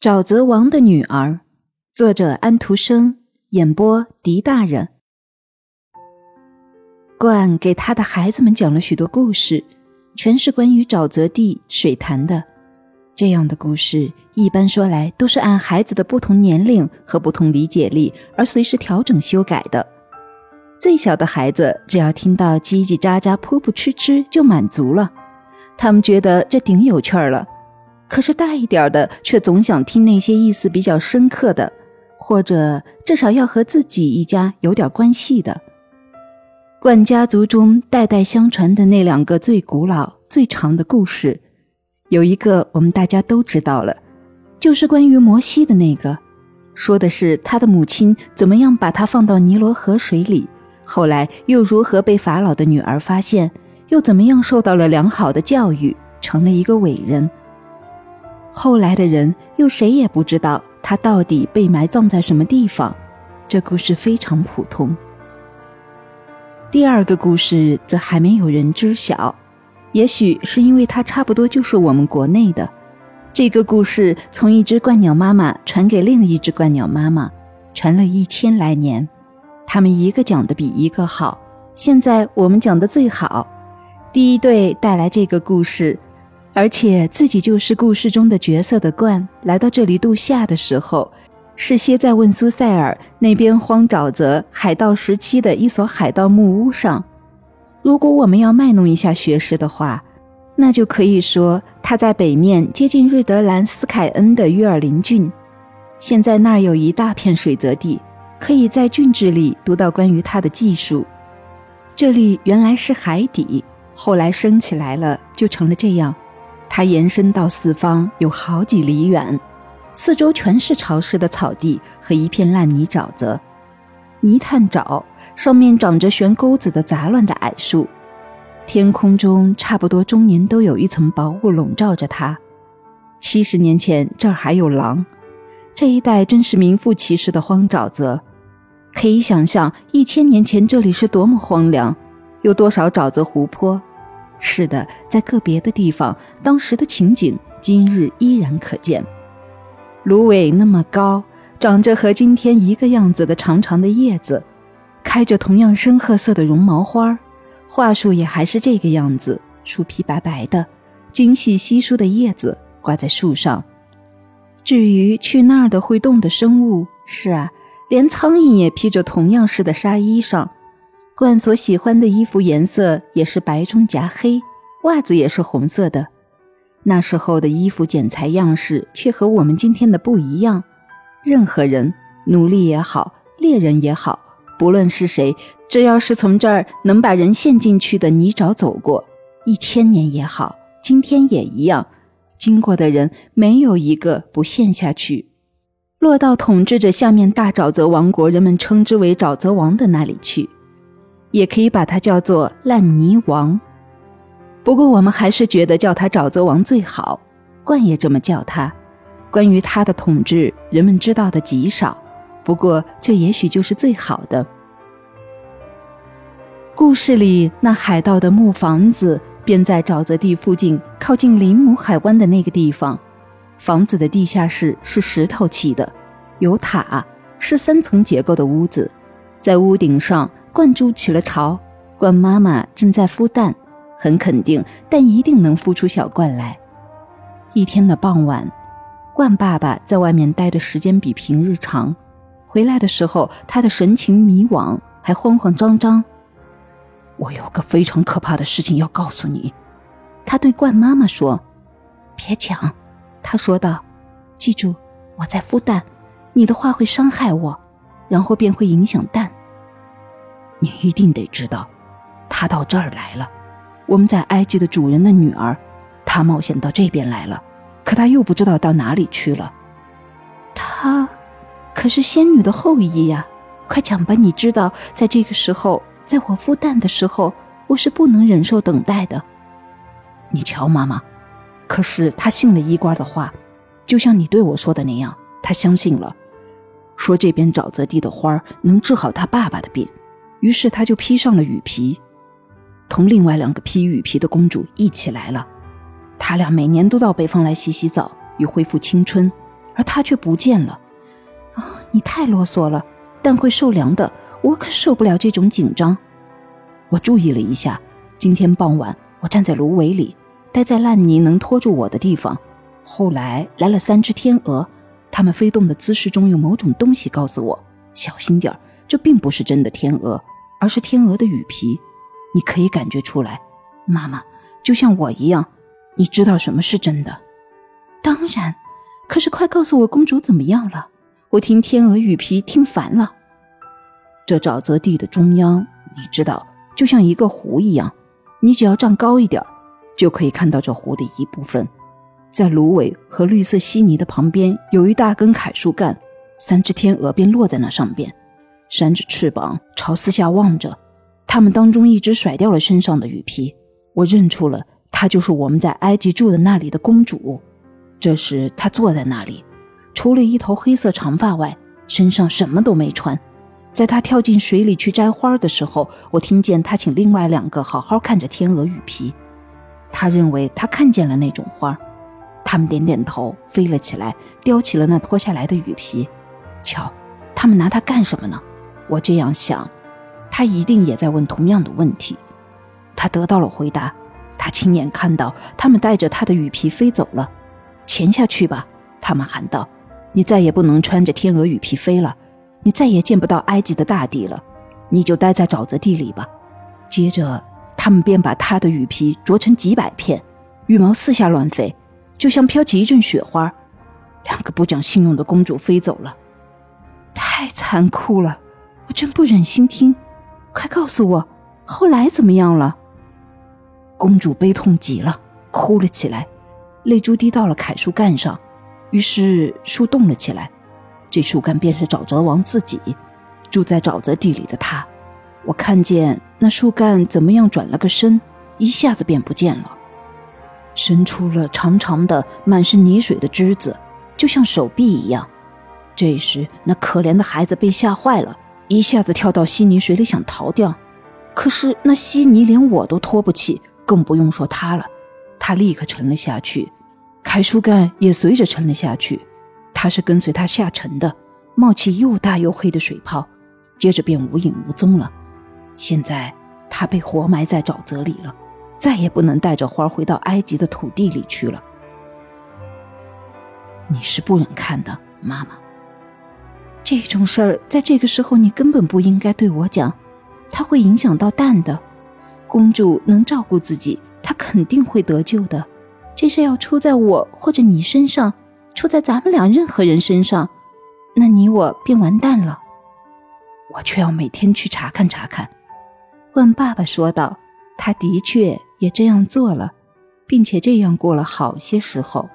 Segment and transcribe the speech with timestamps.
[0.00, 1.40] 沼泽王的女儿，
[1.92, 3.18] 作者安徒生，
[3.50, 4.88] 演播狄大人。
[7.18, 9.62] 冠给他的孩子们讲了许多故事，
[10.16, 12.42] 全是关于沼泽地、水潭的。
[13.14, 19.86] 这样的故事，一般说来都是按孩子的不同年龄和不同理解力而随时调整修改的。
[20.78, 25.12] 最小的孩子只要听到叽叽喳喳、噗噗哧哧就满足了，
[25.76, 27.46] 他们觉得这顶有趣儿了。
[28.10, 31.72] 可是大一点的却总想听那些意思比较深刻的，
[32.18, 35.58] 或者至少要和自己一家有点关系的。
[36.80, 41.40] 冠家族中代代相传的那两个最古老、最长的故事，
[42.08, 43.96] 有一个我们大家都知道了，
[44.58, 46.18] 就是关于摩西的那个，
[46.74, 50.48] 说的是他的母亲怎么样把他放到尼罗河水里，
[50.84, 53.50] 后来又如何被法老的女儿发现，
[53.90, 57.30] 又怎么样受到了良好的教育，成了一个伟人。
[58.52, 62.94] 后来的人又谁也不知道他到底被埋葬在什么地方，
[63.48, 64.94] 这故事非常普通。
[66.70, 69.34] 第二个故事则还没有人知晓，
[69.92, 72.68] 也许是因为它差不多就是我们国内的。
[73.32, 77.30] 这个故事从一只鹳鸟妈妈传给另一只鹳鸟妈妈，
[77.72, 79.08] 传了一千来年，
[79.66, 81.40] 他们一个讲的比一个好。
[81.74, 83.46] 现在我们讲的最好，
[84.12, 85.98] 第一对带来这个故事。
[86.52, 91.10] 而且自己就是故事中的角色的冠，来到这里度夏的时候，
[91.54, 97.02] 是歇在问苏塞尔那边荒沼泽海盗时期的一所海盗木屋上。
[97.82, 100.02] 如果我们要卖弄一下学识的话，
[100.56, 105.30] 那就可以说他在北面接近瑞德兰斯凯恩的约尔林郡。
[105.98, 108.00] 现在那儿有一大片水泽地，
[108.38, 111.06] 可以在郡志里读到关于他的技术。
[111.94, 113.64] 这里原来是海底，
[113.94, 116.14] 后来升起来了，就成了这样。
[116.72, 119.38] 它延伸到四方有好几里远，
[119.96, 123.38] 四周全是潮湿的草地和一片烂泥沼泽，
[124.20, 125.02] 泥炭沼
[125.34, 127.88] 上面长着悬钩子的杂乱的矮树，
[128.68, 132.38] 天空中差不多终年都有一层薄雾笼罩着它。
[133.18, 135.04] 七十年前这儿还有狼，
[135.74, 138.20] 这一带真是名副其实的荒沼泽，
[138.94, 141.94] 可以想象一千年前这里是多么荒凉，
[142.42, 143.82] 有多少沼泽湖泊。
[144.40, 149.04] 是的，在个别的地方，当时的情景今日依然可见。
[150.04, 151.22] 芦苇那么高，
[151.58, 154.42] 长着和今天一个样子的长长的叶子，
[155.04, 157.18] 开着同样深褐色的绒毛花儿
[157.68, 160.64] 桦树也还是这个样子，树皮白白的，
[161.12, 163.62] 精细稀疏的叶子挂在树上。
[164.64, 167.50] 至于去那儿的会动的生物，是啊，
[167.90, 170.48] 连苍蝇也披着同样式的纱衣裳。
[171.20, 174.40] 冠所喜欢的衣服颜色也是白中夹黑，
[174.84, 176.06] 袜子也是红色的。
[176.84, 180.64] 那时候的衣服剪裁样式却和我们今天的不一样。
[181.22, 181.92] 任何人，
[182.24, 184.18] 奴隶也好，猎人也好，
[184.58, 185.36] 不论是谁，
[185.68, 189.04] 只要是从这儿能把人陷进去的泥沼走过，
[189.44, 191.86] 一千年也好，今天也一样，
[192.38, 195.28] 经过的人没有一个不陷下去，
[195.98, 200.48] 落到统治着下面大沼泽王国，人们称之为沼泽王的那里去。
[201.30, 203.58] 也可以把它叫做烂泥王，
[204.64, 207.20] 不过我们还是觉得叫他沼泽王最好。
[207.62, 208.72] 冠也这么叫他。
[209.30, 211.96] 关于他的统治，人们知道的极少，
[212.42, 214.44] 不过这也许就是最好的。
[216.74, 222.98] 故事里那海盗的木房子便在沼泽地附近，靠近林姆海湾的那个地方。
[223.58, 225.92] 房子的地下室是石头砌的，
[226.40, 227.06] 有塔，
[227.38, 228.90] 是三层结构的屋子，
[229.40, 230.28] 在屋顶上。
[230.52, 231.58] 灌猪起了巢，
[231.96, 233.54] 冠妈妈正在孵蛋，
[233.96, 236.58] 很肯定，但一定能孵出小冠来。
[237.52, 238.50] 一天的傍晚，
[239.14, 241.94] 冠爸爸在外面待的时间比平日长，
[242.46, 246.02] 回来的时候，他的神情迷惘，还慌慌张张。
[247.16, 249.52] 我有个非常可怕的事情要告诉你，
[250.24, 251.40] 他对冠妈妈说
[252.16, 252.72] ：“别讲。”
[253.22, 253.84] 他说道
[254.38, 254.74] ：“记住，
[255.16, 255.82] 我在孵蛋，
[256.32, 257.60] 你的话会伤害我，
[258.08, 259.30] 然后便会影响蛋。”
[260.60, 261.68] 你一定得知道，
[262.28, 263.28] 他到这儿来了。
[263.86, 265.56] 我们在埃及的主人的女儿，
[266.04, 267.42] 她冒险到这边来了，
[267.84, 269.52] 可她又不知道到哪里去了。
[270.54, 271.08] 她
[271.74, 273.26] 可是仙女的后裔呀！
[273.66, 277.32] 快讲吧，你知道，在这个时候，在我孵蛋的时候，
[277.66, 279.22] 我是不能忍受等待的。
[280.30, 281.00] 你瞧，妈妈，
[281.66, 283.32] 可是他信了医官的话，
[283.86, 286.14] 就像你对我说的那样，他相信了，
[286.96, 289.88] 说这边沼泽地的花能治好他爸爸的病。
[290.40, 292.00] 于是他就披上了雨皮，
[292.88, 295.46] 同另外两个披雨皮的公主一起来了。
[296.18, 299.30] 他俩每年都到北方来洗洗澡，以恢复青春，
[299.74, 300.78] 而他却不见了。
[301.54, 302.84] 啊，你太啰嗦了，
[303.22, 305.96] 蛋会受凉的，我可受不了这种紧张。
[306.88, 307.80] 我注意了一下，
[308.18, 310.16] 今天傍晚我站在芦苇里，
[310.52, 312.36] 待在烂泥能拖住我的地方。
[312.82, 314.66] 后来来了三只天鹅，
[315.10, 317.64] 它们飞动的姿势中有某种东西告诉我
[317.94, 318.58] 小心点儿，
[318.88, 320.22] 这并不是真的天鹅，
[320.60, 321.80] 而是天鹅的羽皮。
[322.32, 323.40] 你可以感觉出来，
[323.86, 324.22] 妈妈
[324.62, 325.44] 就像我一样，
[325.96, 327.20] 你知道什么是真的？
[328.02, 328.54] 当然，
[329.08, 330.86] 可是快告诉我公主怎么样了？
[331.30, 333.12] 我听天鹅羽皮听烦了。
[334.26, 335.66] 这沼泽地的中央，
[335.96, 336.46] 你知道。
[336.76, 337.92] 就像一个湖一样，
[338.40, 339.42] 你只要站高一点，
[339.98, 341.68] 就可以看到这湖的一部分。
[342.30, 345.98] 在芦苇和绿色稀泥的旁边，有一大根楷树干，
[346.38, 348.14] 三只天鹅便落在那上边，
[348.70, 350.78] 扇着翅膀朝四下望着。
[351.26, 353.54] 他们当中一只甩掉了身上的雨皮，
[353.92, 357.40] 我认出了她就是我们在埃及住的那里的公主。
[358.00, 359.44] 这时她坐在那里，
[359.92, 361.56] 除了一头黑色长发外，
[361.86, 363.18] 身上什么都没穿。
[363.72, 369.14] 在他跳进水里去摘花的时候，我听见他请另外两个好好看着天鹅雨皮。
[369.92, 371.78] 他认为他看见了那种花，
[372.44, 376.08] 他们点点头，飞了起来，叼起了那脱下来的雨皮。
[376.64, 376.92] 瞧，
[377.34, 378.40] 他们拿它干什么呢？
[378.90, 379.66] 我这样想，
[380.30, 382.18] 他一定也在问同样的问题。
[382.94, 383.94] 他得到了回答，
[384.36, 387.30] 他亲眼看到他们带着他的羽皮飞走了。
[387.86, 388.66] 潜下去吧，
[389.00, 389.66] 他们喊道
[390.12, 392.14] ：“你再也不能穿着天鹅羽皮飞了。”
[392.62, 394.38] 你再也见不到埃及的大地了，
[394.90, 396.28] 你就待在沼泽地里吧。
[396.90, 397.42] 接着，
[397.74, 400.22] 他们便把他的羽皮啄成几百片，
[400.66, 401.74] 羽毛四下乱飞，
[402.18, 403.50] 就像飘起一阵雪花。
[404.26, 406.14] 两个不讲信用的公主飞走了，
[407.14, 408.38] 太残酷了，
[408.90, 409.94] 我真不忍心听。
[410.52, 411.28] 快告诉我，
[411.64, 412.76] 后来怎么样了？
[413.96, 415.20] 公主悲痛极了，
[415.52, 416.26] 哭了起来，
[416.82, 418.36] 泪珠滴到了楷树干上，
[418.90, 420.50] 于是树动了起来。
[421.08, 422.80] 这树干便是沼泽王自己，
[423.48, 424.84] 住在沼泽地里的他。
[425.44, 428.20] 我看见那树干怎么样转了个身，
[428.58, 429.70] 一下子便不见了，
[430.74, 433.78] 伸出了长长的、满是泥水的枝子，
[434.16, 435.28] 就像手臂一样。
[435.94, 438.36] 这时，那可怜的孩子被吓坏了，
[438.70, 440.72] 一下子跳到稀泥水里想逃掉，
[441.34, 444.86] 可是那稀泥连我都拖不起，更不用说他了。
[445.40, 446.70] 他立刻沉了下去，
[447.20, 449.20] 楷树干也随着沉了下去。
[449.74, 451.12] 他是跟随他下沉的，
[451.56, 453.26] 冒起又大又黑的水泡，
[453.76, 455.10] 接着便无影无踪了。
[455.74, 456.32] 现在
[456.70, 458.32] 他被活埋在沼泽里了，
[458.78, 461.60] 再也不能带着花回到埃及的土地里去了。
[463.88, 465.58] 你是不忍看的，妈妈。
[466.90, 469.94] 这种事儿在这个时候你根本不应该对我讲，
[470.50, 471.78] 它会影响到蛋的。
[472.48, 475.64] 公主能照顾自己，她肯定会得救的。
[476.16, 478.34] 这事要出在我或者你身上。
[478.74, 480.50] 出在咱们俩任何人身上，
[481.14, 482.58] 那你我便完蛋了。
[483.72, 485.48] 我却要每天去查看查看。
[486.32, 487.38] 问爸爸说道
[487.78, 489.70] ：“他的确也这样做了，
[490.26, 492.28] 并且这样过了好些时候。”